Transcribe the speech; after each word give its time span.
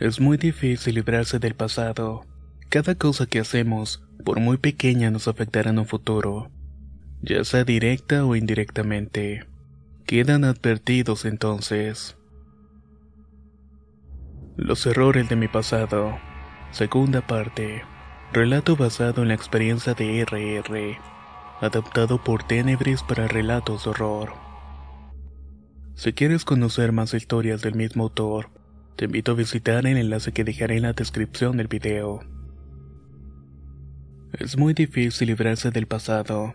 Es 0.00 0.18
muy 0.18 0.38
difícil 0.38 0.94
librarse 0.94 1.38
del 1.38 1.54
pasado. 1.54 2.24
Cada 2.70 2.94
cosa 2.94 3.26
que 3.26 3.38
hacemos, 3.38 4.02
por 4.24 4.40
muy 4.40 4.56
pequeña, 4.56 5.10
nos 5.10 5.28
afectará 5.28 5.68
en 5.68 5.78
un 5.78 5.84
futuro, 5.84 6.50
ya 7.20 7.44
sea 7.44 7.64
directa 7.64 8.24
o 8.24 8.34
indirectamente. 8.34 9.44
Quedan 10.06 10.44
advertidos 10.44 11.26
entonces. 11.26 12.16
Los 14.56 14.86
errores 14.86 15.28
de 15.28 15.36
mi 15.36 15.48
pasado. 15.48 16.18
Segunda 16.70 17.26
parte. 17.26 17.82
Relato 18.32 18.76
basado 18.76 19.20
en 19.20 19.28
la 19.28 19.34
experiencia 19.34 19.92
de 19.92 20.22
RR. 20.22 20.98
Adaptado 21.60 22.24
por 22.24 22.42
Tenebris 22.42 23.02
para 23.02 23.28
relatos 23.28 23.84
de 23.84 23.90
horror. 23.90 24.32
Si 25.94 26.14
quieres 26.14 26.46
conocer 26.46 26.90
más 26.90 27.12
historias 27.12 27.60
del 27.60 27.74
mismo 27.74 28.04
autor, 28.04 28.59
te 29.00 29.06
invito 29.06 29.32
a 29.32 29.34
visitar 29.34 29.86
el 29.86 29.96
enlace 29.96 30.30
que 30.30 30.44
dejaré 30.44 30.76
en 30.76 30.82
la 30.82 30.92
descripción 30.92 31.56
del 31.56 31.68
video. 31.68 32.20
Es 34.38 34.58
muy 34.58 34.74
difícil 34.74 35.28
librarse 35.28 35.70
del 35.70 35.86
pasado. 35.86 36.52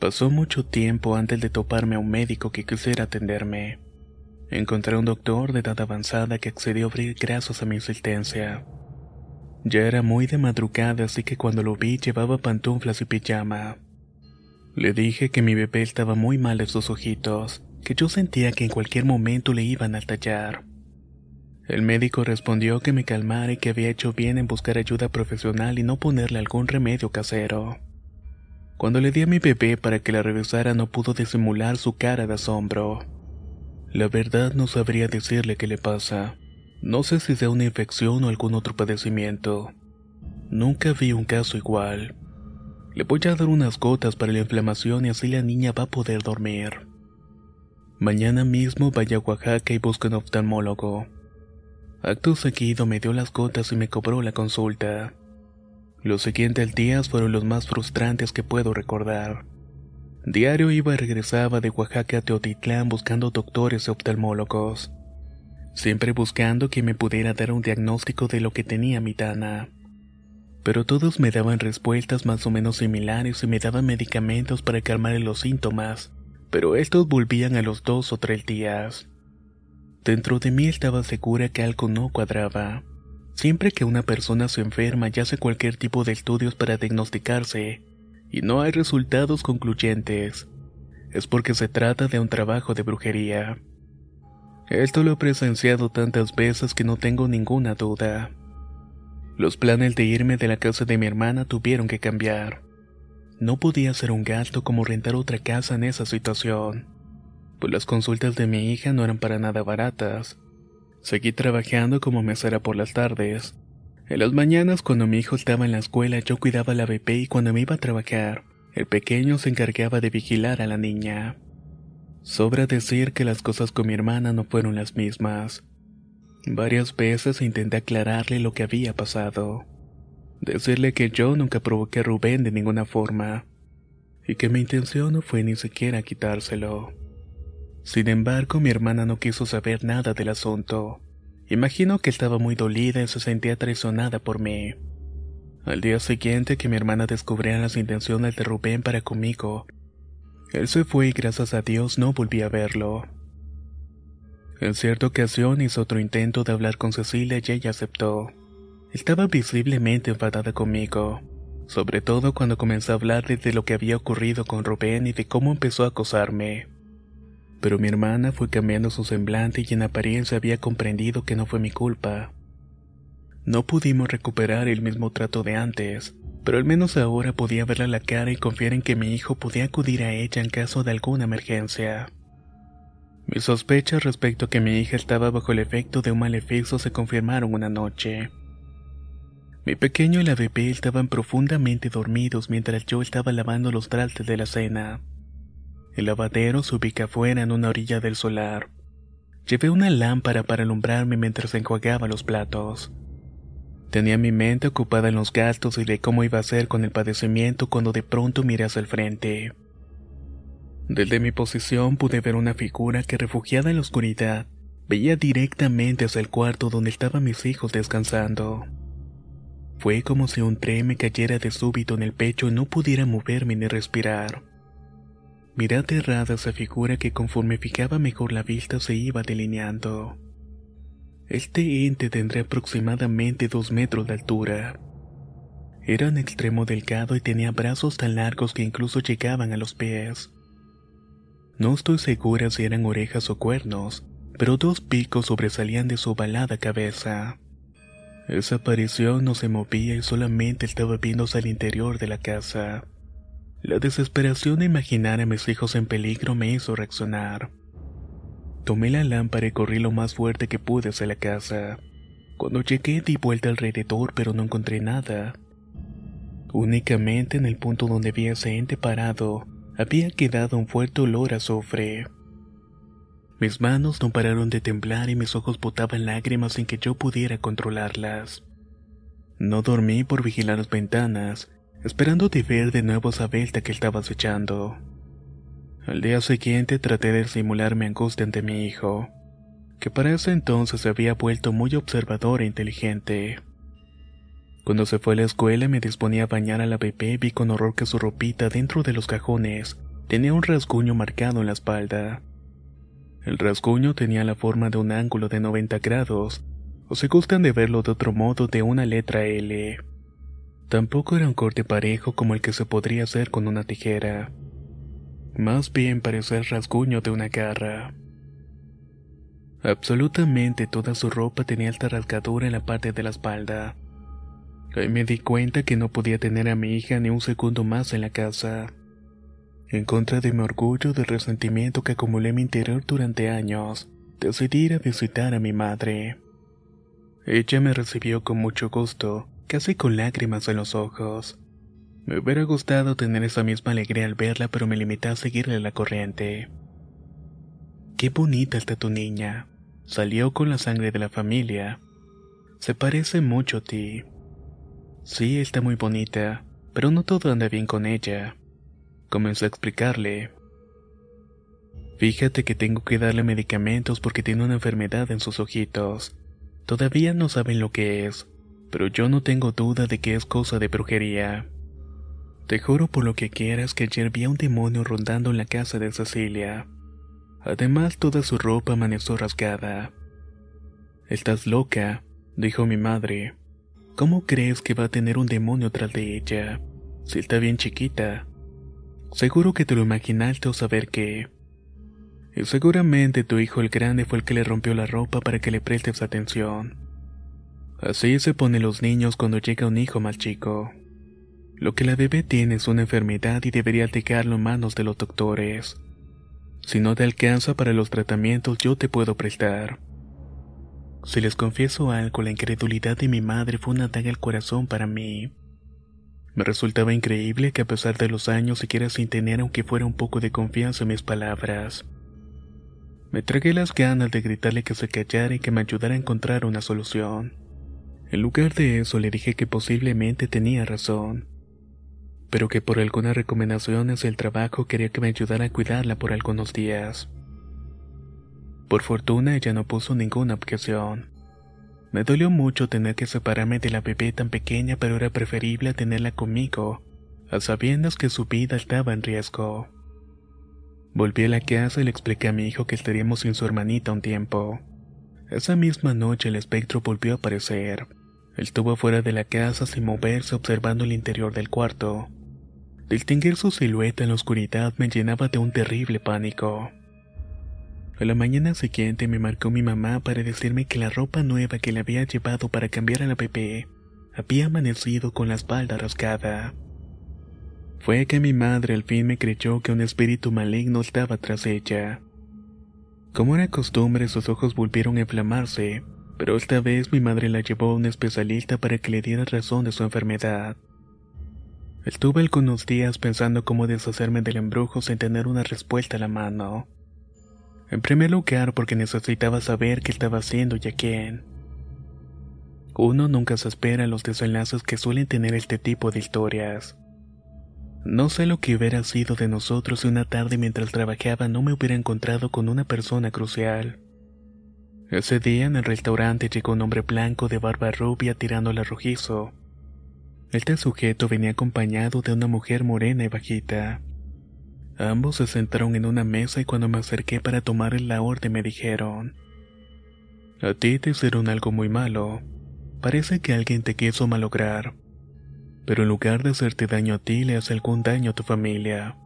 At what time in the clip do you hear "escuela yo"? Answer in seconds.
115.78-116.38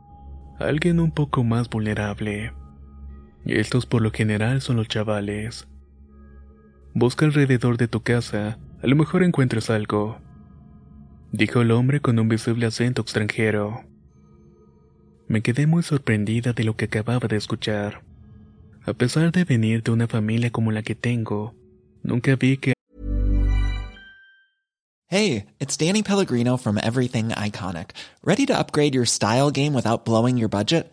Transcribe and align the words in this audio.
Alguien 0.59 0.99
un 0.99 1.11
poco 1.11 1.45
más 1.45 1.69
vulnerable. 1.69 2.55
Y 3.45 3.59
estos 3.59 3.85
por 3.85 4.01
lo 4.01 4.13
general 4.13 4.63
son 4.63 4.77
los 4.77 4.89
chavales. 4.89 5.69
Busca 6.97 7.27
alrededor 7.27 7.77
de 7.77 7.89
tu 7.89 8.03
casa, 8.05 8.57
a 8.81 8.87
lo 8.87 8.95
mejor 8.95 9.25
encuentres 9.25 9.69
algo. 9.69 10.21
Dijo 11.33 11.61
el 11.61 11.73
hombre 11.73 12.01
con 12.01 12.21
un 12.21 12.29
visible 12.29 12.67
acento 12.67 13.03
extranjero. 13.03 13.83
Me 15.27 15.43
quedé 15.43 15.67
muy 15.67 15.83
sorprendida 15.83 16.53
de 16.53 16.63
lo 16.63 16.77
que 16.77 16.85
acababa 16.85 17.27
de 17.27 17.35
escuchar. 17.35 18.05
A 18.87 18.93
pesar 18.93 19.33
de 19.33 19.43
venir 19.43 19.83
de 19.83 19.91
una 19.91 20.07
familia 20.07 20.53
como 20.53 20.71
la 20.71 20.83
que 20.83 20.95
tengo, 20.95 21.57
nunca 22.05 22.37
vi 22.37 22.59
que... 22.59 22.75
Hey, 25.09 25.47
it's 25.59 25.77
Danny 25.77 26.05
Pellegrino 26.05 26.57
from 26.57 26.79
Everything 26.79 27.31
Iconic. 27.31 27.91
¿Ready 28.23 28.47
to 28.47 28.57
upgrade 28.57 28.95
your 28.95 29.07
style 29.07 29.51
game 29.51 29.75
without 29.75 30.05
blowing 30.05 30.39
your 30.39 30.49
budget? 30.49 30.93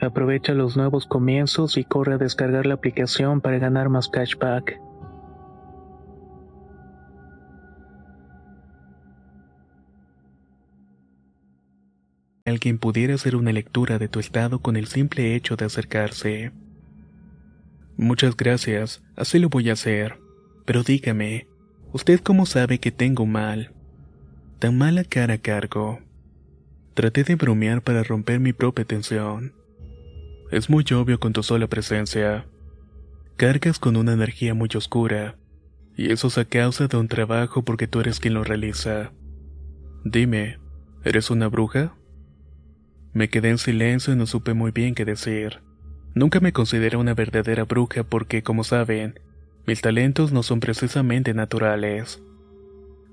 Aprovecha 0.00 0.52
los 0.52 0.76
nuevos 0.76 1.06
comienzos 1.06 1.78
y 1.78 1.84
corre 1.84 2.14
a 2.14 2.18
descargar 2.18 2.66
la 2.66 2.74
aplicación 2.74 3.40
para 3.40 3.58
ganar 3.58 3.88
más 3.88 4.08
cashback. 4.08 4.78
Alguien 12.44 12.78
pudiera 12.78 13.14
hacer 13.14 13.34
una 13.34 13.52
lectura 13.52 13.98
de 13.98 14.06
tu 14.06 14.20
estado 14.20 14.60
con 14.60 14.76
el 14.76 14.86
simple 14.86 15.34
hecho 15.34 15.56
de 15.56 15.64
acercarse. 15.64 16.52
Muchas 17.96 18.36
gracias, 18.36 19.02
así 19.16 19.40
lo 19.40 19.48
voy 19.48 19.70
a 19.70 19.72
hacer. 19.72 20.20
Pero 20.64 20.84
dígame, 20.84 21.48
¿usted 21.92 22.20
cómo 22.20 22.46
sabe 22.46 22.78
que 22.78 22.92
tengo 22.92 23.26
mal? 23.26 23.72
Tan 24.60 24.78
mala 24.78 25.02
cara 25.02 25.38
cargo. 25.38 25.98
Traté 26.94 27.24
de 27.24 27.34
bromear 27.34 27.82
para 27.82 28.04
romper 28.04 28.38
mi 28.38 28.52
propia 28.52 28.84
tensión. 28.84 29.55
Es 30.50 30.70
muy 30.70 30.84
obvio 30.92 31.18
con 31.18 31.32
tu 31.32 31.42
sola 31.42 31.66
presencia. 31.66 32.46
Cargas 33.36 33.78
con 33.80 33.96
una 33.96 34.12
energía 34.12 34.54
muy 34.54 34.68
oscura, 34.76 35.36
y 35.96 36.12
eso 36.12 36.28
es 36.28 36.38
a 36.38 36.44
causa 36.44 36.86
de 36.86 36.96
un 36.96 37.08
trabajo 37.08 37.64
porque 37.64 37.88
tú 37.88 38.00
eres 38.00 38.20
quien 38.20 38.34
lo 38.34 38.44
realiza. 38.44 39.12
Dime, 40.04 40.58
¿eres 41.04 41.30
una 41.30 41.48
bruja? 41.48 41.94
Me 43.12 43.28
quedé 43.28 43.50
en 43.50 43.58
silencio 43.58 44.12
y 44.12 44.16
no 44.16 44.26
supe 44.26 44.54
muy 44.54 44.70
bien 44.70 44.94
qué 44.94 45.04
decir. 45.04 45.62
Nunca 46.14 46.38
me 46.38 46.52
consideré 46.52 46.96
una 46.96 47.14
verdadera 47.14 47.64
bruja 47.64 48.04
porque, 48.04 48.42
como 48.42 48.62
saben, 48.62 49.18
mis 49.66 49.80
talentos 49.80 50.32
no 50.32 50.44
son 50.44 50.60
precisamente 50.60 51.34
naturales. 51.34 52.22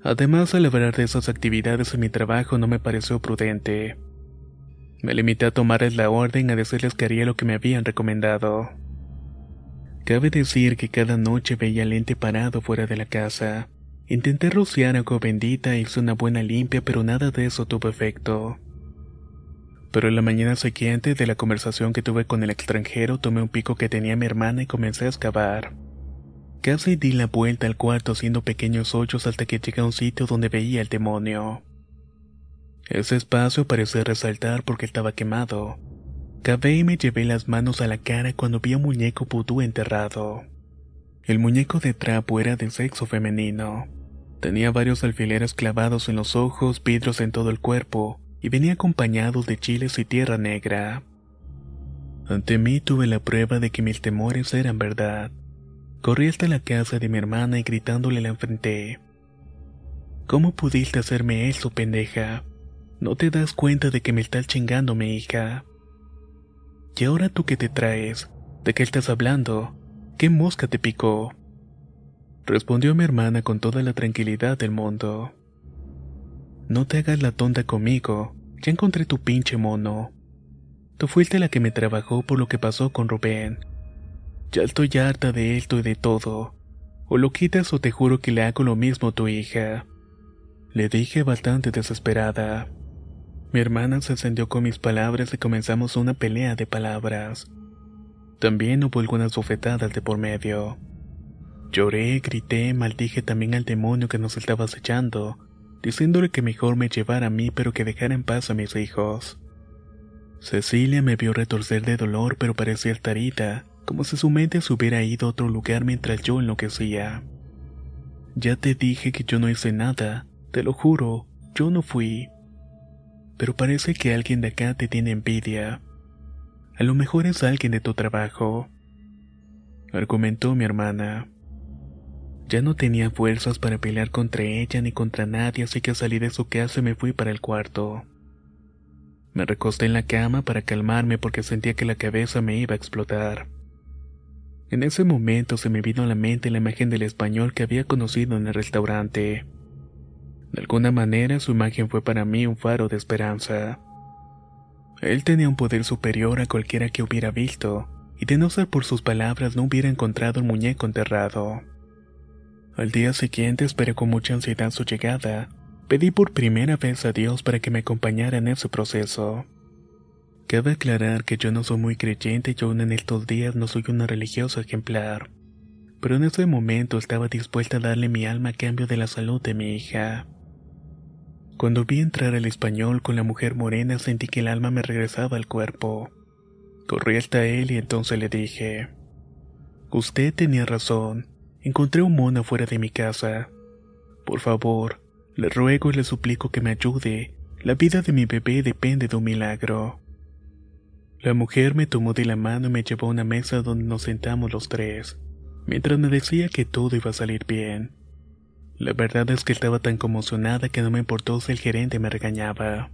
Además, 0.04 0.54
al 0.54 0.70
de 0.70 1.02
esas 1.02 1.28
actividades 1.28 1.94
en 1.94 2.00
mi 2.00 2.10
trabajo 2.10 2.58
no 2.58 2.68
me 2.68 2.78
pareció 2.78 3.20
prudente. 3.20 3.96
Me 5.04 5.12
limité 5.12 5.44
a 5.44 5.50
tomarles 5.50 5.96
la 5.96 6.08
orden 6.08 6.50
a 6.50 6.56
decirles 6.56 6.94
que 6.94 7.04
haría 7.04 7.26
lo 7.26 7.36
que 7.36 7.44
me 7.44 7.52
habían 7.52 7.84
recomendado. 7.84 8.70
Cabe 10.06 10.30
decir 10.30 10.78
que 10.78 10.88
cada 10.88 11.18
noche 11.18 11.56
veía 11.56 11.82
al 11.82 11.92
ente 11.92 12.16
parado 12.16 12.62
fuera 12.62 12.86
de 12.86 12.96
la 12.96 13.04
casa. 13.04 13.68
Intenté 14.08 14.48
rociar 14.48 14.96
agua 14.96 15.18
bendita 15.18 15.76
hice 15.76 16.00
una 16.00 16.14
buena 16.14 16.42
limpia, 16.42 16.80
pero 16.80 17.02
nada 17.04 17.30
de 17.30 17.44
eso 17.44 17.66
tuvo 17.66 17.90
efecto. 17.90 18.56
Pero 19.92 20.08
en 20.08 20.16
la 20.16 20.22
mañana 20.22 20.56
siguiente 20.56 21.12
de 21.12 21.26
la 21.26 21.34
conversación 21.34 21.92
que 21.92 22.00
tuve 22.00 22.24
con 22.24 22.42
el 22.42 22.48
extranjero, 22.48 23.18
tomé 23.18 23.42
un 23.42 23.50
pico 23.50 23.74
que 23.74 23.90
tenía 23.90 24.16
mi 24.16 24.24
hermana 24.24 24.62
y 24.62 24.66
comencé 24.66 25.04
a 25.04 25.08
excavar. 25.08 25.74
Casi 26.62 26.96
di 26.96 27.12
la 27.12 27.26
vuelta 27.26 27.66
al 27.66 27.76
cuarto 27.76 28.12
haciendo 28.12 28.40
pequeños 28.40 28.94
hoyos 28.94 29.26
hasta 29.26 29.44
que 29.44 29.58
llegué 29.58 29.82
a 29.82 29.84
un 29.84 29.92
sitio 29.92 30.24
donde 30.24 30.48
veía 30.48 30.80
el 30.80 30.88
demonio. 30.88 31.62
Ese 32.88 33.16
espacio 33.16 33.66
parecía 33.66 34.04
resaltar 34.04 34.62
porque 34.62 34.84
estaba 34.86 35.12
quemado. 35.12 35.78
Cavé 36.42 36.76
y 36.76 36.84
me 36.84 36.98
llevé 36.98 37.24
las 37.24 37.48
manos 37.48 37.80
a 37.80 37.86
la 37.86 37.96
cara 37.96 38.34
cuando 38.34 38.60
vi 38.60 38.74
a 38.74 38.76
un 38.76 38.82
muñeco 38.82 39.24
pudú 39.24 39.62
enterrado. 39.62 40.42
El 41.22 41.38
muñeco 41.38 41.80
de 41.80 41.94
trapo 41.94 42.38
era 42.38 42.56
de 42.56 42.70
sexo 42.70 43.06
femenino. 43.06 43.86
Tenía 44.40 44.70
varios 44.70 45.02
alfileres 45.04 45.54
clavados 45.54 46.10
en 46.10 46.16
los 46.16 46.36
ojos, 46.36 46.82
vidrios 46.84 47.22
en 47.22 47.32
todo 47.32 47.48
el 47.48 47.60
cuerpo, 47.60 48.20
y 48.42 48.50
venía 48.50 48.74
acompañado 48.74 49.42
de 49.42 49.56
chiles 49.56 49.98
y 49.98 50.04
tierra 50.04 50.36
negra. 50.36 51.02
Ante 52.28 52.58
mí 52.58 52.80
tuve 52.80 53.06
la 53.06 53.20
prueba 53.20 53.58
de 53.58 53.70
que 53.70 53.80
mis 53.80 54.02
temores 54.02 54.52
eran 54.52 54.78
verdad. 54.78 55.30
Corrí 56.02 56.28
hasta 56.28 56.46
la 56.46 56.60
casa 56.60 56.98
de 56.98 57.08
mi 57.08 57.16
hermana 57.16 57.58
y 57.58 57.62
gritándole 57.62 58.20
la 58.20 58.28
enfrenté. 58.28 59.00
¿Cómo 60.26 60.54
pudiste 60.54 60.98
hacerme 60.98 61.48
eso, 61.48 61.70
pendeja? 61.70 62.44
¿No 63.00 63.16
te 63.16 63.30
das 63.30 63.52
cuenta 63.52 63.90
de 63.90 64.00
que 64.00 64.12
me 64.12 64.20
está 64.20 64.42
chingando 64.42 64.94
mi 64.94 65.16
hija? 65.16 65.64
¿Y 66.96 67.04
ahora 67.04 67.28
tú 67.28 67.44
qué 67.44 67.56
te 67.56 67.68
traes? 67.68 68.30
¿De 68.62 68.72
qué 68.72 68.82
estás 68.82 69.10
hablando? 69.10 69.76
¿Qué 70.16 70.30
mosca 70.30 70.68
te 70.68 70.78
picó? 70.78 71.34
Respondió 72.46 72.94
mi 72.94 73.04
hermana 73.04 73.42
con 73.42 73.58
toda 73.58 73.82
la 73.82 73.94
tranquilidad 73.94 74.56
del 74.56 74.70
mundo. 74.70 75.32
No 76.68 76.86
te 76.86 76.98
hagas 76.98 77.20
la 77.20 77.32
tonta 77.32 77.64
conmigo, 77.64 78.34
ya 78.62 78.70
encontré 78.70 79.04
tu 79.04 79.18
pinche 79.18 79.56
mono. 79.56 80.12
Tú 80.96 81.08
fuiste 81.08 81.38
la 81.38 81.48
que 81.48 81.60
me 81.60 81.72
trabajó 81.72 82.22
por 82.22 82.38
lo 82.38 82.46
que 82.46 82.58
pasó 82.58 82.90
con 82.90 83.08
Rubén. 83.08 83.58
Ya 84.52 84.62
estoy 84.62 84.88
harta 84.98 85.32
de 85.32 85.56
esto 85.56 85.78
y 85.78 85.82
de 85.82 85.96
todo. 85.96 86.54
O 87.08 87.18
lo 87.18 87.32
quitas 87.32 87.72
o 87.72 87.80
te 87.80 87.90
juro 87.90 88.20
que 88.20 88.30
le 88.30 88.42
hago 88.44 88.62
lo 88.62 88.76
mismo 88.76 89.08
a 89.08 89.12
tu 89.12 89.26
hija. 89.26 89.84
Le 90.72 90.88
dije 90.88 91.22
bastante 91.22 91.70
desesperada. 91.70 92.68
Mi 93.54 93.60
hermana 93.60 94.00
se 94.00 94.14
encendió 94.14 94.48
con 94.48 94.64
mis 94.64 94.80
palabras 94.80 95.32
y 95.32 95.38
comenzamos 95.38 95.96
una 95.96 96.14
pelea 96.14 96.56
de 96.56 96.66
palabras. 96.66 97.46
También 98.40 98.82
hubo 98.82 98.98
algunas 98.98 99.32
bofetadas 99.32 99.92
de 99.92 100.02
por 100.02 100.18
medio. 100.18 100.76
Lloré, 101.70 102.18
grité, 102.18 102.74
maldije 102.74 103.22
también 103.22 103.54
al 103.54 103.64
demonio 103.64 104.08
que 104.08 104.18
nos 104.18 104.36
estaba 104.36 104.64
acechando, 104.64 105.38
diciéndole 105.84 106.30
que 106.30 106.42
mejor 106.42 106.74
me 106.74 106.88
llevara 106.88 107.28
a 107.28 107.30
mí 107.30 107.52
pero 107.52 107.70
que 107.70 107.84
dejara 107.84 108.16
en 108.16 108.24
paz 108.24 108.50
a 108.50 108.54
mis 108.54 108.74
hijos. 108.74 109.38
Cecilia 110.40 111.00
me 111.00 111.14
vio 111.14 111.32
retorcer 111.32 111.84
de 111.84 111.96
dolor 111.96 112.36
pero 112.38 112.54
parecía 112.54 112.90
estar 112.90 113.16
como 113.84 114.02
si 114.02 114.16
su 114.16 114.30
mente 114.30 114.62
se 114.62 114.72
hubiera 114.72 115.04
ido 115.04 115.28
a 115.28 115.30
otro 115.30 115.48
lugar 115.48 115.84
mientras 115.84 116.22
yo 116.22 116.40
enloquecía. 116.40 117.22
Ya 118.34 118.56
te 118.56 118.74
dije 118.74 119.12
que 119.12 119.22
yo 119.22 119.38
no 119.38 119.48
hice 119.48 119.70
nada, 119.70 120.26
te 120.50 120.64
lo 120.64 120.72
juro, 120.72 121.28
yo 121.54 121.70
no 121.70 121.82
fui. 121.82 122.30
Pero 123.36 123.56
parece 123.56 123.94
que 123.94 124.14
alguien 124.14 124.40
de 124.40 124.48
acá 124.48 124.74
te 124.74 124.88
tiene 124.88 125.10
envidia. 125.10 125.80
A 126.76 126.84
lo 126.84 126.94
mejor 126.94 127.26
es 127.26 127.42
alguien 127.42 127.72
de 127.72 127.80
tu 127.80 127.94
trabajo, 127.94 128.68
argumentó 129.92 130.54
mi 130.54 130.64
hermana. 130.64 131.28
Ya 132.48 132.62
no 132.62 132.74
tenía 132.76 133.10
fuerzas 133.10 133.58
para 133.58 133.78
pelear 133.78 134.10
contra 134.10 134.44
ella 134.44 134.82
ni 134.82 134.92
contra 134.92 135.26
nadie, 135.26 135.64
así 135.64 135.80
que 135.80 135.94
salí 135.94 136.18
de 136.18 136.30
su 136.30 136.48
casa 136.48 136.80
y 136.80 136.82
me 136.82 136.94
fui 136.94 137.12
para 137.12 137.30
el 137.30 137.40
cuarto. 137.40 138.04
Me 139.32 139.46
recosté 139.46 139.86
en 139.86 139.92
la 139.92 140.02
cama 140.02 140.42
para 140.42 140.62
calmarme 140.62 141.18
porque 141.18 141.42
sentía 141.42 141.74
que 141.74 141.84
la 141.84 141.96
cabeza 141.96 142.40
me 142.40 142.56
iba 142.56 142.74
a 142.74 142.76
explotar. 142.76 143.48
En 144.70 144.82
ese 144.82 145.04
momento 145.04 145.56
se 145.56 145.70
me 145.70 145.82
vino 145.82 146.02
a 146.02 146.06
la 146.06 146.14
mente 146.14 146.50
la 146.50 146.58
imagen 146.58 146.90
del 146.90 147.02
español 147.02 147.54
que 147.54 147.62
había 147.62 147.84
conocido 147.84 148.36
en 148.36 148.46
el 148.46 148.54
restaurante. 148.54 149.44
De 150.54 150.60
alguna 150.60 150.92
manera 150.92 151.40
su 151.40 151.50
imagen 151.50 151.90
fue 151.90 152.00
para 152.00 152.24
mí 152.24 152.46
un 152.46 152.56
faro 152.56 152.86
de 152.86 152.96
esperanza. 152.96 153.80
Él 155.02 155.24
tenía 155.24 155.48
un 155.48 155.56
poder 155.56 155.82
superior 155.82 156.40
a 156.40 156.46
cualquiera 156.46 156.90
que 156.90 157.02
hubiera 157.02 157.32
visto, 157.32 157.88
y 158.20 158.24
de 158.26 158.38
no 158.38 158.50
ser 158.50 158.68
por 158.68 158.84
sus 158.84 159.02
palabras 159.02 159.56
no 159.56 159.64
hubiera 159.64 159.88
encontrado 159.88 160.38
el 160.38 160.46
muñeco 160.46 160.86
enterrado. 160.86 161.60
Al 162.76 162.92
día 162.92 163.12
siguiente 163.14 163.64
esperé 163.64 163.94
con 163.94 164.10
mucha 164.10 164.34
ansiedad 164.34 164.70
su 164.70 164.84
llegada. 164.84 165.48
Pedí 165.88 166.12
por 166.12 166.32
primera 166.32 166.76
vez 166.76 167.04
a 167.04 167.12
Dios 167.12 167.42
para 167.42 167.58
que 167.58 167.72
me 167.72 167.80
acompañara 167.80 168.38
en 168.38 168.46
ese 168.46 168.68
proceso. 168.68 169.46
Cabe 170.46 170.72
aclarar 170.72 171.24
que 171.24 171.36
yo 171.36 171.50
no 171.50 171.64
soy 171.64 171.78
muy 171.78 171.96
creyente 171.96 172.54
y 172.56 172.64
aún 172.64 172.80
en 172.80 172.92
estos 172.92 173.26
días 173.26 173.56
no 173.56 173.66
soy 173.66 173.82
una 173.88 174.06
religiosa 174.06 174.60
ejemplar. 174.60 175.30
Pero 176.00 176.14
en 176.14 176.22
ese 176.22 176.46
momento 176.46 176.96
estaba 176.96 177.26
dispuesta 177.26 177.78
a 177.78 177.80
darle 177.80 178.08
mi 178.08 178.24
alma 178.24 178.50
a 178.50 178.52
cambio 178.52 178.86
de 178.86 178.96
la 178.96 179.08
salud 179.08 179.42
de 179.42 179.54
mi 179.54 179.74
hija. 179.74 180.28
Cuando 181.56 181.84
vi 181.84 182.00
entrar 182.00 182.34
al 182.34 182.46
español 182.46 183.02
con 183.02 183.16
la 183.16 183.22
mujer 183.22 183.54
morena 183.54 183.98
sentí 183.98 184.26
que 184.26 184.40
el 184.40 184.48
alma 184.48 184.70
me 184.70 184.82
regresaba 184.82 185.36
al 185.36 185.46
cuerpo. 185.46 186.10
Corrí 186.86 187.16
hasta 187.16 187.46
él 187.46 187.70
y 187.70 187.78
entonces 187.78 188.18
le 188.18 188.28
dije, 188.28 188.88
Usted 189.90 190.34
tenía 190.34 190.66
razón, 190.66 191.28
Encontré 191.64 192.02
un 192.02 192.14
mono 192.14 192.44
fuera 192.44 192.66
de 192.66 192.78
mi 192.78 192.90
casa. 192.90 193.48
Por 194.26 194.40
favor, 194.40 195.00
le 195.34 195.48
ruego 195.48 195.90
y 195.90 195.94
le 195.94 196.04
suplico 196.04 196.50
que 196.50 196.60
me 196.60 196.68
ayude. 196.68 197.32
La 197.62 197.74
vida 197.74 198.02
de 198.02 198.12
mi 198.12 198.26
bebé 198.26 198.62
depende 198.62 199.08
de 199.08 199.16
un 199.16 199.24
milagro. 199.24 199.98
La 201.20 201.32
mujer 201.32 201.74
me 201.74 201.86
tomó 201.86 202.12
de 202.12 202.26
la 202.26 202.36
mano 202.36 202.68
y 202.68 202.70
me 202.70 202.82
llevó 202.82 203.06
a 203.06 203.10
una 203.10 203.24
mesa 203.24 203.62
donde 203.62 203.84
nos 203.84 204.02
sentamos 204.02 204.52
los 204.52 204.68
tres, 204.68 205.18
mientras 205.66 205.98
me 205.98 206.08
decía 206.08 206.50
que 206.50 206.66
todo 206.66 206.96
iba 206.96 207.12
a 207.12 207.14
salir 207.14 207.46
bien. 207.46 207.92
La 208.78 208.92
verdad 208.92 209.30
es 209.30 209.44
que 209.44 209.52
estaba 209.52 209.78
tan 209.78 209.96
conmocionada 209.96 210.68
que 210.68 210.82
no 210.82 210.90
me 210.90 210.98
importó 210.98 211.40
si 211.40 211.52
el 211.52 211.58
gerente 211.58 211.98
me 211.98 212.10
regañaba. 212.10 212.90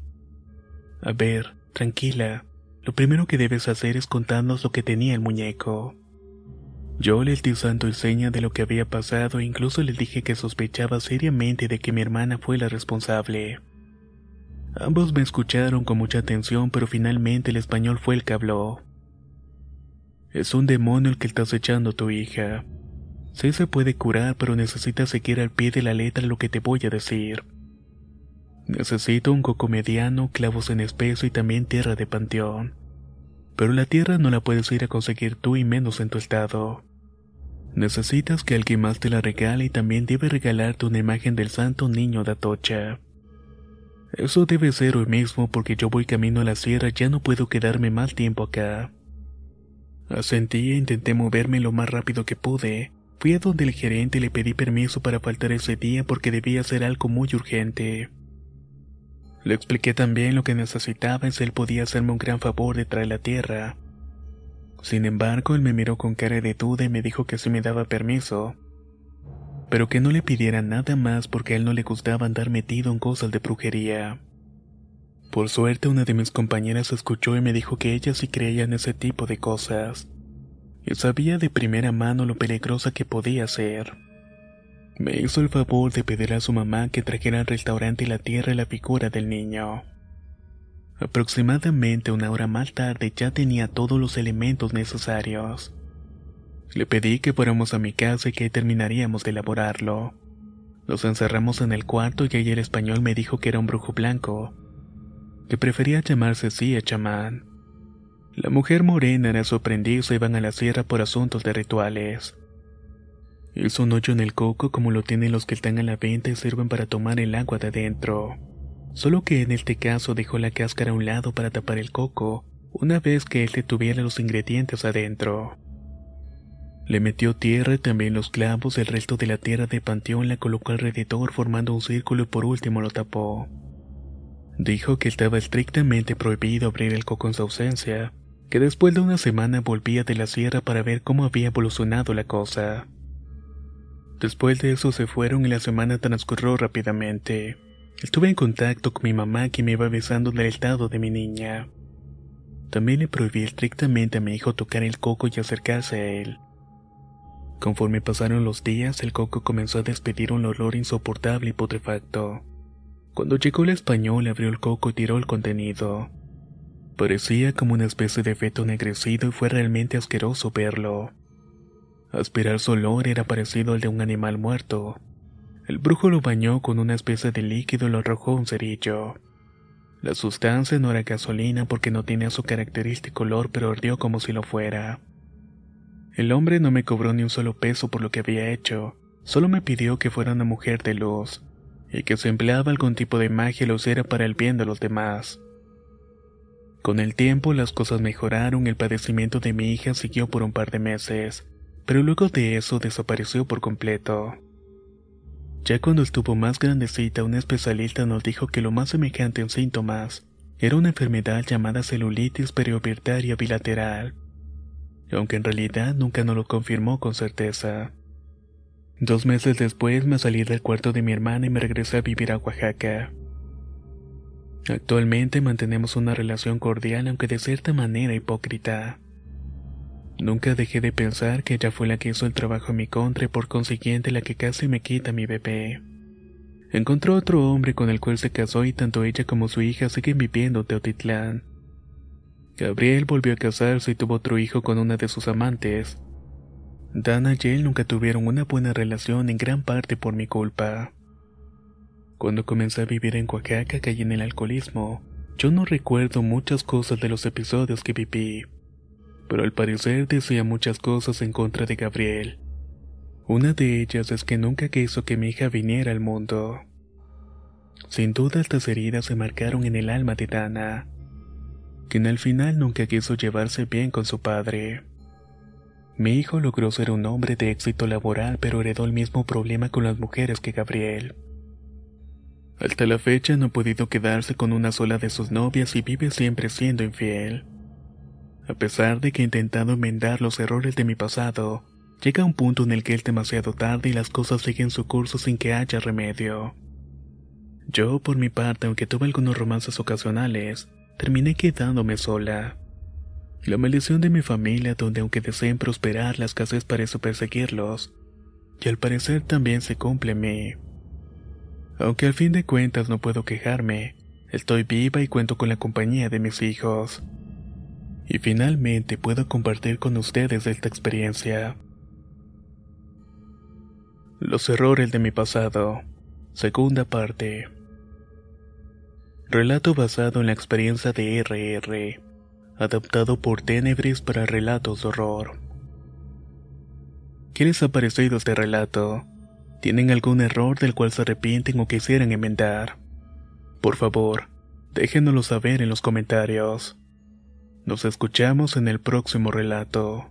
A 1.02 1.12
ver, 1.12 1.54
tranquila, 1.72 2.44
lo 2.82 2.92
primero 2.92 3.26
que 3.26 3.38
debes 3.38 3.68
hacer 3.68 3.96
es 3.96 4.06
contarnos 4.06 4.62
lo 4.62 4.72
que 4.72 4.82
tenía 4.82 5.14
el 5.14 5.20
muñeco. 5.20 5.94
Yo 6.98 7.24
les 7.24 7.42
di 7.42 7.54
santo 7.54 7.88
y 7.88 7.94
seña 7.94 8.30
de 8.30 8.42
lo 8.42 8.50
que 8.50 8.60
había 8.60 8.84
pasado 8.84 9.38
e 9.38 9.44
incluso 9.44 9.82
les 9.82 9.96
dije 9.96 10.22
que 10.22 10.34
sospechaba 10.34 11.00
seriamente 11.00 11.66
de 11.66 11.78
que 11.78 11.92
mi 11.92 12.02
hermana 12.02 12.36
fue 12.36 12.58
la 12.58 12.68
responsable. 12.68 13.58
Ambos 14.74 15.14
me 15.14 15.22
escucharon 15.22 15.84
con 15.84 15.96
mucha 15.96 16.18
atención, 16.18 16.70
pero 16.70 16.86
finalmente 16.86 17.50
el 17.50 17.56
español 17.56 17.98
fue 17.98 18.14
el 18.14 18.24
que 18.24 18.34
habló. 18.34 18.82
Es 20.30 20.52
un 20.54 20.66
demonio 20.66 21.10
el 21.10 21.18
que 21.18 21.26
estás 21.26 21.52
echando 21.54 21.94
tu 21.94 22.10
hija. 22.10 22.64
Sí 23.32 23.52
se 23.52 23.66
puede 23.66 23.94
curar, 23.94 24.36
pero 24.36 24.56
necesitas 24.56 25.10
seguir 25.10 25.40
al 25.40 25.50
pie 25.50 25.70
de 25.70 25.82
la 25.82 25.94
letra 25.94 26.26
lo 26.26 26.36
que 26.36 26.48
te 26.48 26.60
voy 26.60 26.80
a 26.84 26.90
decir. 26.90 27.44
Necesito 28.66 29.32
un 29.32 29.42
coco 29.42 29.68
mediano, 29.68 30.30
clavos 30.32 30.70
en 30.70 30.80
espeso 30.80 31.26
y 31.26 31.30
también 31.30 31.64
tierra 31.64 31.96
de 31.96 32.06
panteón. 32.06 32.74
Pero 33.56 33.72
la 33.72 33.84
tierra 33.84 34.18
no 34.18 34.30
la 34.30 34.40
puedes 34.40 34.70
ir 34.72 34.84
a 34.84 34.88
conseguir 34.88 35.36
tú 35.36 35.56
y 35.56 35.64
menos 35.64 36.00
en 36.00 36.08
tu 36.08 36.18
estado. 36.18 36.84
Necesitas 37.74 38.42
que 38.42 38.54
alguien 38.54 38.80
más 38.80 39.00
te 39.00 39.10
la 39.10 39.20
regale 39.20 39.64
y 39.64 39.70
también 39.70 40.06
debe 40.06 40.28
regalarte 40.28 40.86
una 40.86 40.98
imagen 40.98 41.36
del 41.36 41.50
santo 41.50 41.88
niño 41.88 42.24
de 42.24 42.32
Atocha. 42.32 43.00
Eso 44.12 44.44
debe 44.44 44.72
ser 44.72 44.96
hoy 44.96 45.06
mismo 45.06 45.48
porque 45.48 45.76
yo 45.76 45.88
voy 45.88 46.04
camino 46.04 46.40
a 46.40 46.44
la 46.44 46.56
sierra 46.56 46.88
ya 46.88 47.08
no 47.08 47.20
puedo 47.20 47.48
quedarme 47.48 47.90
más 47.90 48.14
tiempo 48.14 48.42
acá. 48.42 48.92
Asentí 50.08 50.72
e 50.72 50.76
intenté 50.76 51.14
moverme 51.14 51.60
lo 51.60 51.70
más 51.70 51.88
rápido 51.88 52.24
que 52.24 52.34
pude. 52.34 52.90
Fui 53.20 53.34
a 53.34 53.38
donde 53.38 53.64
el 53.64 53.72
gerente 53.72 54.18
le 54.18 54.30
pedí 54.30 54.54
permiso 54.54 55.02
para 55.02 55.20
faltar 55.20 55.52
ese 55.52 55.76
día 55.76 56.04
porque 56.04 56.30
debía 56.30 56.62
hacer 56.62 56.82
algo 56.82 57.10
muy 57.10 57.28
urgente. 57.34 58.08
Le 59.44 59.54
expliqué 59.54 59.92
también 59.92 60.34
lo 60.34 60.42
que 60.42 60.54
necesitaba 60.54 61.28
y 61.28 61.32
si 61.32 61.44
él 61.44 61.52
podía 61.52 61.82
hacerme 61.82 62.12
un 62.12 62.18
gran 62.18 62.40
favor 62.40 62.76
de 62.76 62.86
traer 62.86 63.08
la 63.08 63.18
tierra. 63.18 63.76
Sin 64.82 65.04
embargo, 65.04 65.54
él 65.54 65.60
me 65.60 65.74
miró 65.74 65.96
con 65.96 66.14
cara 66.14 66.40
de 66.40 66.54
duda 66.54 66.84
y 66.84 66.88
me 66.88 67.02
dijo 67.02 67.26
que 67.26 67.36
sí 67.36 67.50
me 67.50 67.60
daba 67.60 67.84
permiso, 67.84 68.54
pero 69.68 69.90
que 69.90 70.00
no 70.00 70.10
le 70.10 70.22
pidiera 70.22 70.62
nada 70.62 70.96
más 70.96 71.28
porque 71.28 71.52
a 71.52 71.56
él 71.56 71.64
no 71.66 71.74
le 71.74 71.82
gustaba 71.82 72.24
andar 72.24 72.48
metido 72.48 72.90
en 72.90 72.98
cosas 72.98 73.30
de 73.30 73.38
brujería. 73.38 74.18
Por 75.30 75.50
suerte, 75.50 75.88
una 75.88 76.04
de 76.04 76.14
mis 76.14 76.30
compañeras 76.30 76.90
escuchó 76.90 77.36
y 77.36 77.42
me 77.42 77.52
dijo 77.52 77.76
que 77.76 77.92
ella 77.92 78.14
sí 78.14 78.28
creía 78.28 78.64
en 78.64 78.72
ese 78.72 78.94
tipo 78.94 79.26
de 79.26 79.36
cosas, 79.36 80.08
y 80.08 80.19
sabía 80.92 81.38
de 81.38 81.50
primera 81.50 81.92
mano 81.92 82.26
lo 82.26 82.36
peligrosa 82.36 82.90
que 82.90 83.04
podía 83.04 83.46
ser. 83.46 83.96
Me 84.98 85.16
hizo 85.18 85.40
el 85.40 85.48
favor 85.48 85.92
de 85.92 86.04
pedir 86.04 86.34
a 86.34 86.40
su 86.40 86.52
mamá 86.52 86.88
que 86.88 87.02
trajera 87.02 87.40
al 87.40 87.46
restaurante 87.46 88.06
la 88.06 88.18
tierra 88.18 88.52
y 88.52 88.56
la 88.56 88.66
figura 88.66 89.08
del 89.08 89.28
niño. 89.28 89.82
Aproximadamente 90.98 92.12
una 92.12 92.30
hora 92.30 92.46
más 92.46 92.74
tarde 92.74 93.10
ya 93.16 93.30
tenía 93.30 93.68
todos 93.68 93.98
los 93.98 94.18
elementos 94.18 94.74
necesarios. 94.74 95.72
Le 96.74 96.84
pedí 96.84 97.18
que 97.18 97.32
fuéramos 97.32 97.72
a 97.72 97.78
mi 97.78 97.94
casa 97.94 98.28
y 98.28 98.32
que 98.32 98.50
terminaríamos 98.50 99.24
de 99.24 99.30
elaborarlo. 99.30 100.12
Nos 100.86 101.04
encerramos 101.04 101.62
en 101.62 101.72
el 101.72 101.86
cuarto 101.86 102.26
y 102.26 102.36
ahí 102.36 102.50
el 102.50 102.58
español 102.58 103.00
me 103.00 103.14
dijo 103.14 103.38
que 103.38 103.48
era 103.48 103.58
un 103.58 103.66
brujo 103.66 103.92
blanco, 103.92 104.52
que 105.48 105.56
prefería 105.56 106.00
llamarse 106.00 106.48
así 106.48 106.76
a 106.76 106.82
chamán. 106.82 107.49
La 108.34 108.50
mujer 108.50 108.82
morena 108.82 109.30
era 109.30 109.44
su 109.44 109.56
aprendiz 109.56 110.10
iban 110.10 110.36
a 110.36 110.40
la 110.40 110.52
sierra 110.52 110.82
por 110.82 111.02
asuntos 111.02 111.42
de 111.42 111.52
rituales. 111.52 112.36
Hizo 113.54 113.82
un 113.82 113.92
hoyo 113.92 114.12
en 114.12 114.20
el 114.20 114.34
coco 114.34 114.70
como 114.70 114.90
lo 114.90 115.02
tienen 115.02 115.32
los 115.32 115.46
que 115.46 115.54
están 115.54 115.78
a 115.78 115.82
la 115.82 115.96
venta 115.96 116.30
y 116.30 116.36
sirven 116.36 116.68
para 116.68 116.86
tomar 116.86 117.20
el 117.20 117.34
agua 117.34 117.58
de 117.58 117.68
adentro 117.68 118.38
solo 118.94 119.22
que 119.22 119.42
en 119.42 119.52
este 119.52 119.76
caso 119.76 120.14
dejó 120.14 120.38
la 120.38 120.50
cáscara 120.50 120.90
a 120.90 120.94
un 120.94 121.04
lado 121.04 121.32
para 121.32 121.50
tapar 121.50 121.78
el 121.78 121.90
coco 121.90 122.44
una 122.72 123.00
vez 123.00 123.24
que 123.24 123.44
él 123.44 123.64
tuviera 123.64 124.02
los 124.02 124.20
ingredientes 124.20 124.84
adentro. 124.84 125.56
Le 126.86 127.00
metió 127.00 127.34
tierra 127.34 127.74
y 127.74 127.78
también 127.78 128.14
los 128.14 128.30
clavos, 128.30 128.78
el 128.78 128.86
resto 128.86 129.16
de 129.16 129.26
la 129.26 129.38
tierra 129.38 129.66
de 129.66 129.80
panteón 129.80 130.28
la 130.28 130.36
colocó 130.36 130.72
alrededor 130.72 131.32
formando 131.32 131.72
un 131.74 131.82
círculo 131.82 132.24
y 132.24 132.26
por 132.26 132.44
último 132.44 132.80
lo 132.80 132.90
tapó. 132.90 133.48
Dijo 134.58 134.98
que 134.98 135.08
estaba 135.08 135.38
estrictamente 135.38 136.16
prohibido 136.16 136.68
abrir 136.68 136.92
el 136.92 137.04
coco 137.04 137.28
en 137.28 137.34
su 137.34 137.42
ausencia, 137.42 138.12
que 138.50 138.58
después 138.58 138.92
de 138.92 139.00
una 139.00 139.16
semana 139.16 139.60
volvía 139.60 140.02
de 140.02 140.16
la 140.16 140.26
sierra 140.26 140.60
para 140.60 140.82
ver 140.82 141.02
cómo 141.02 141.24
había 141.24 141.46
evolucionado 141.46 142.12
la 142.14 142.24
cosa. 142.24 142.88
Después 144.20 144.58
de 144.58 144.72
eso 144.72 144.90
se 144.92 145.06
fueron 145.06 145.46
y 145.46 145.48
la 145.48 145.60
semana 145.60 145.98
transcurrió 145.98 146.56
rápidamente. 146.56 147.56
Estuve 148.02 148.28
en 148.28 148.34
contacto 148.34 148.92
con 148.92 149.04
mi 149.04 149.12
mamá 149.12 149.48
que 149.50 149.62
me 149.62 149.72
iba 149.72 149.86
avisando 149.86 150.32
del 150.32 150.46
estado 150.46 150.88
de 150.88 150.98
mi 150.98 151.10
niña. 151.10 151.68
También 152.70 152.98
le 152.98 153.08
prohibí 153.08 153.44
estrictamente 153.44 154.18
a 154.18 154.20
mi 154.20 154.34
hijo 154.34 154.54
tocar 154.54 154.82
el 154.82 154.98
coco 154.98 155.28
y 155.28 155.40
acercarse 155.40 155.96
a 155.96 156.06
él. 156.20 156.38
Conforme 157.60 158.00
pasaron 158.00 158.44
los 158.44 158.64
días, 158.64 159.02
el 159.02 159.12
coco 159.12 159.42
comenzó 159.42 159.78
a 159.78 159.82
despedir 159.82 160.32
un 160.32 160.44
olor 160.44 160.74
insoportable 160.74 161.50
y 161.50 161.52
putrefacto. 161.52 162.42
Cuando 163.14 163.36
llegó 163.36 163.64
el 163.64 163.70
español 163.70 164.26
abrió 164.26 164.48
el 164.48 164.60
coco 164.60 164.90
y 164.90 164.94
tiró 164.94 165.18
el 165.18 165.26
contenido. 165.26 166.10
Parecía 167.00 167.54
como 167.54 167.72
una 167.72 167.86
especie 167.86 168.22
de 168.22 168.34
feto 168.34 168.62
ennegrecido 168.62 169.26
y 169.26 169.32
fue 169.32 169.48
realmente 169.48 169.96
asqueroso 169.96 170.50
verlo. 170.50 171.12
Aspirar 172.12 172.60
su 172.60 172.72
olor 172.72 173.08
era 173.08 173.24
parecido 173.24 173.72
al 173.72 173.80
de 173.80 173.88
un 173.88 174.02
animal 174.02 174.36
muerto. 174.36 175.00
El 175.66 175.78
brujo 175.78 176.10
lo 176.10 176.20
bañó 176.20 176.60
con 176.60 176.78
una 176.78 176.94
especie 176.94 177.32
de 177.32 177.40
líquido 177.40 177.88
y 177.88 177.90
lo 177.90 178.00
arrojó 178.00 178.34
un 178.34 178.44
cerillo. 178.44 179.14
La 180.02 180.14
sustancia 180.14 180.78
no 180.78 180.90
era 180.90 181.02
gasolina 181.02 181.64
porque 181.64 181.90
no 181.90 182.02
tenía 182.02 182.28
su 182.28 182.42
característico 182.42 183.22
olor, 183.22 183.48
pero 183.50 183.70
ardió 183.70 183.96
como 183.96 184.20
si 184.20 184.34
lo 184.34 184.42
fuera. 184.42 185.00
El 186.16 186.32
hombre 186.32 186.60
no 186.60 186.70
me 186.70 186.84
cobró 186.84 187.14
ni 187.14 187.22
un 187.22 187.30
solo 187.30 187.58
peso 187.58 187.88
por 187.88 188.02
lo 188.02 188.10
que 188.10 188.20
había 188.20 188.50
hecho, 188.50 188.94
solo 189.24 189.48
me 189.48 189.62
pidió 189.62 189.98
que 189.98 190.10
fuera 190.10 190.34
una 190.34 190.44
mujer 190.44 190.82
de 190.82 190.92
luz, 190.92 191.42
y 191.90 192.02
que 192.02 192.18
si 192.18 192.28
empleaba 192.28 192.70
algún 192.70 192.94
tipo 192.94 193.18
de 193.18 193.30
magia 193.30 193.72
hiciera 193.74 194.04
para 194.04 194.26
el 194.26 194.34
bien 194.34 194.58
de 194.58 194.66
los 194.66 194.80
demás. 194.80 195.40
Con 196.82 196.98
el 196.98 197.14
tiempo 197.14 197.52
las 197.52 197.72
cosas 197.72 198.00
mejoraron, 198.00 198.66
el 198.66 198.76
padecimiento 198.76 199.38
de 199.38 199.52
mi 199.52 199.72
hija 199.72 199.94
siguió 199.94 200.28
por 200.28 200.42
un 200.42 200.52
par 200.52 200.70
de 200.70 200.78
meses, 200.78 201.46
pero 201.84 202.02
luego 202.02 202.28
de 202.28 202.56
eso 202.56 202.78
desapareció 202.78 203.44
por 203.44 203.60
completo. 203.60 204.34
Ya 205.64 205.78
cuando 205.78 206.02
estuvo 206.02 206.34
más 206.34 206.58
grandecita, 206.58 207.22
un 207.22 207.34
especialista 207.34 208.06
nos 208.06 208.22
dijo 208.22 208.46
que 208.46 208.62
lo 208.62 208.70
más 208.70 208.88
semejante 208.88 209.42
en 209.42 209.50
síntomas 209.50 210.26
era 210.58 210.76
una 210.76 210.88
enfermedad 210.88 211.44
llamada 211.46 211.82
celulitis 211.82 212.52
periopertaria 212.52 213.36
bilateral, 213.36 214.14
aunque 215.12 215.36
en 215.36 215.44
realidad 215.44 215.94
nunca 215.94 216.24
nos 216.24 216.36
lo 216.36 216.44
confirmó 216.44 216.98
con 216.98 217.14
certeza. 217.14 217.92
Dos 219.00 219.26
meses 219.26 219.58
después 219.58 220.06
me 220.06 220.18
salí 220.18 220.44
del 220.44 220.62
cuarto 220.62 220.92
de 220.92 221.02
mi 221.02 221.12
hermana 221.12 221.46
y 221.46 221.50
me 221.50 221.60
regresé 221.60 221.98
a 221.98 222.02
vivir 222.02 222.32
a 222.32 222.38
Oaxaca. 222.38 223.12
Actualmente 224.68 225.40
mantenemos 225.40 225.96
una 225.96 226.14
relación 226.14 226.58
cordial 226.58 227.08
aunque 227.08 227.26
de 227.26 227.38
cierta 227.38 227.72
manera 227.72 228.14
hipócrita. 228.14 228.98
Nunca 230.20 230.54
dejé 230.54 230.80
de 230.80 230.92
pensar 230.92 231.42
que 231.42 231.54
ella 231.54 231.70
fue 231.70 231.86
la 231.86 231.96
que 231.96 232.10
hizo 232.10 232.26
el 232.26 232.34
trabajo 232.34 232.70
en 232.70 232.76
mi 232.76 232.86
contra 232.86 233.24
y 233.24 233.28
por 233.28 233.48
consiguiente 233.48 234.10
la 234.10 234.20
que 234.20 234.34
casi 234.34 234.68
me 234.68 234.80
quita 234.80 235.12
mi 235.12 235.26
bebé. 235.26 235.82
Encontró 236.72 237.14
otro 237.14 237.50
hombre 237.50 237.74
con 237.74 237.90
el 237.90 238.00
cual 238.00 238.18
se 238.18 238.30
casó 238.30 238.64
y 238.64 238.72
tanto 238.72 239.02
ella 239.02 239.24
como 239.24 239.48
su 239.48 239.62
hija 239.62 239.88
siguen 239.88 240.18
viviendo 240.18 240.60
en 240.60 240.66
Teotitlán. 240.66 241.42
Gabriel 242.56 243.06
volvió 243.06 243.32
a 243.32 243.36
casarse 243.36 243.92
y 243.92 243.94
tuvo 243.94 244.14
otro 244.14 244.38
hijo 244.38 244.62
con 244.62 244.78
una 244.78 244.98
de 244.98 245.08
sus 245.08 245.26
amantes, 245.26 245.98
Dana 246.92 247.34
y 247.40 247.48
él 247.48 247.62
nunca 247.62 247.84
tuvieron 247.84 248.26
una 248.26 248.44
buena 248.44 248.72
relación 248.72 249.30
en 249.30 249.36
gran 249.36 249.62
parte 249.62 249.96
por 249.96 250.12
mi 250.14 250.26
culpa. 250.26 250.92
Cuando 252.20 252.44
comencé 252.44 252.82
a 252.82 252.84
vivir 252.84 253.16
en 253.16 253.26
Oaxaca 253.32 253.80
caí 253.80 254.02
en 254.02 254.12
el 254.12 254.20
alcoholismo. 254.20 255.00
Yo 255.38 255.50
no 255.50 255.64
recuerdo 255.64 256.20
muchas 256.20 256.62
cosas 256.62 257.00
de 257.00 257.08
los 257.08 257.24
episodios 257.24 257.82
que 257.82 257.94
viví, 257.94 258.44
pero 259.26 259.42
al 259.42 259.54
parecer 259.54 260.06
decía 260.06 260.44
muchas 260.44 260.78
cosas 260.78 261.22
en 261.22 261.32
contra 261.32 261.64
de 261.64 261.76
Gabriel. 261.76 262.38
Una 263.26 263.54
de 263.54 263.80
ellas 263.80 264.12
es 264.12 264.24
que 264.24 264.36
nunca 264.36 264.68
quiso 264.68 265.06
que 265.06 265.16
mi 265.16 265.30
hija 265.30 265.48
viniera 265.48 265.92
al 265.92 266.00
mundo. 266.00 266.60
Sin 267.88 268.12
duda 268.12 268.42
estas 268.42 268.68
heridas 268.68 269.06
se 269.06 269.16
marcaron 269.16 269.64
en 269.64 269.74
el 269.74 269.88
alma 269.88 270.14
de 270.14 270.26
Dana, 270.26 270.88
quien 271.88 272.06
al 272.06 272.18
final 272.18 272.58
nunca 272.58 272.86
quiso 272.86 273.14
llevarse 273.14 273.64
bien 273.64 273.90
con 273.90 274.04
su 274.04 274.20
padre. 274.20 274.82
Mi 275.96 276.18
hijo 276.18 276.38
logró 276.38 276.70
ser 276.70 276.90
un 276.90 277.06
hombre 277.06 277.36
de 277.36 277.50
éxito 277.50 277.86
laboral, 277.86 278.36
pero 278.38 278.60
heredó 278.60 278.84
el 278.84 278.92
mismo 278.92 279.24
problema 279.24 279.70
con 279.70 279.84
las 279.84 279.98
mujeres 279.98 280.40
que 280.40 280.52
Gabriel. 280.52 281.14
Hasta 282.60 282.84
la 282.86 282.98
fecha 282.98 283.36
no 283.38 283.46
ha 283.46 283.48
podido 283.48 283.88
quedarse 283.88 284.34
con 284.34 284.52
una 284.52 284.70
sola 284.70 284.98
de 284.98 285.08
sus 285.08 285.30
novias 285.30 285.74
y 285.76 285.80
vive 285.80 286.10
siempre 286.10 286.50
siendo 286.50 286.84
infiel. 286.84 287.44
A 288.46 288.54
pesar 288.54 289.00
de 289.00 289.12
que 289.12 289.22
he 289.22 289.24
intentado 289.24 289.72
enmendar 289.72 290.20
los 290.20 290.38
errores 290.40 290.76
de 290.76 290.84
mi 290.84 290.94
pasado, 290.94 291.64
llega 292.02 292.24
un 292.24 292.34
punto 292.34 292.64
en 292.64 292.72
el 292.72 292.82
que 292.82 292.92
es 292.92 293.02
demasiado 293.02 293.54
tarde 293.54 293.88
y 293.88 293.92
las 293.94 294.10
cosas 294.10 294.42
siguen 294.42 294.70
su 294.70 294.86
curso 294.86 295.16
sin 295.16 295.38
que 295.38 295.54
haya 295.54 295.80
remedio. 295.80 296.54
Yo, 297.66 297.98
por 297.98 298.18
mi 298.18 298.28
parte, 298.28 298.66
aunque 298.66 298.86
tuve 298.86 299.06
algunos 299.06 299.38
romances 299.38 299.80
ocasionales, 299.80 300.68
terminé 300.98 301.34
quedándome 301.34 301.96
sola. 301.96 302.58
La 303.42 303.56
maldición 303.56 304.02
de 304.02 304.10
mi 304.10 304.20
familia, 304.20 304.74
donde 304.74 305.00
aunque 305.00 305.22
deseen 305.22 305.56
prosperar, 305.56 306.18
la 306.18 306.26
escasez 306.26 306.64
parece 306.64 306.98
perseguirlos. 306.98 307.94
Y 308.60 308.68
al 308.68 308.76
parecer 308.76 309.22
también 309.22 309.62
se 309.62 309.76
cumple 309.76 310.12
en 310.12 310.20
mí. 310.20 310.54
Aunque 311.80 312.06
al 312.06 312.14
fin 312.14 312.32
de 312.32 312.44
cuentas 312.44 312.88
no 312.88 312.98
puedo 312.98 313.24
quejarme, 313.24 313.96
estoy 314.30 314.62
viva 314.62 315.00
y 315.00 315.08
cuento 315.08 315.36
con 315.36 315.48
la 315.48 315.56
compañía 315.56 316.08
de 316.08 316.20
mis 316.20 316.42
hijos. 316.42 317.02
Y 318.06 318.18
finalmente 318.18 318.98
puedo 318.98 319.28
compartir 319.28 319.78
con 319.78 319.96
ustedes 319.96 320.46
esta 320.46 320.68
experiencia. 320.68 321.56
Los 324.20 324.48
errores 324.48 324.92
de 324.92 324.98
mi 324.98 325.10
pasado. 325.10 325.80
Segunda 326.34 326.84
parte. 326.84 327.48
Relato 329.28 329.74
basado 329.74 330.20
en 330.20 330.26
la 330.26 330.32
experiencia 330.32 330.92
de 330.92 331.18
RR 331.20 332.10
adaptado 332.60 333.18
por 333.18 333.40
Tenebris 333.40 334.02
para 334.02 334.26
relatos 334.26 334.82
de 334.82 334.88
horror. 334.88 335.38
¿Qué 337.32 337.46
les 337.46 337.62
ha 337.62 337.68
parecido 337.68 338.18
este 338.18 338.34
relato? 338.34 339.06
¿Tienen 339.60 339.90
algún 339.90 340.20
error 340.20 340.58
del 340.58 340.74
cual 340.74 340.90
se 340.90 341.02
arrepienten 341.02 341.60
o 341.60 341.68
quisieran 341.68 342.12
enmendar? 342.12 342.78
Por 343.60 343.76
favor, 343.76 344.28
déjenoslo 344.72 345.22
saber 345.22 345.60
en 345.60 345.68
los 345.68 345.82
comentarios. 345.82 346.78
Nos 347.66 347.84
escuchamos 347.84 348.56
en 348.56 348.68
el 348.68 348.80
próximo 348.80 349.30
relato. 349.30 350.10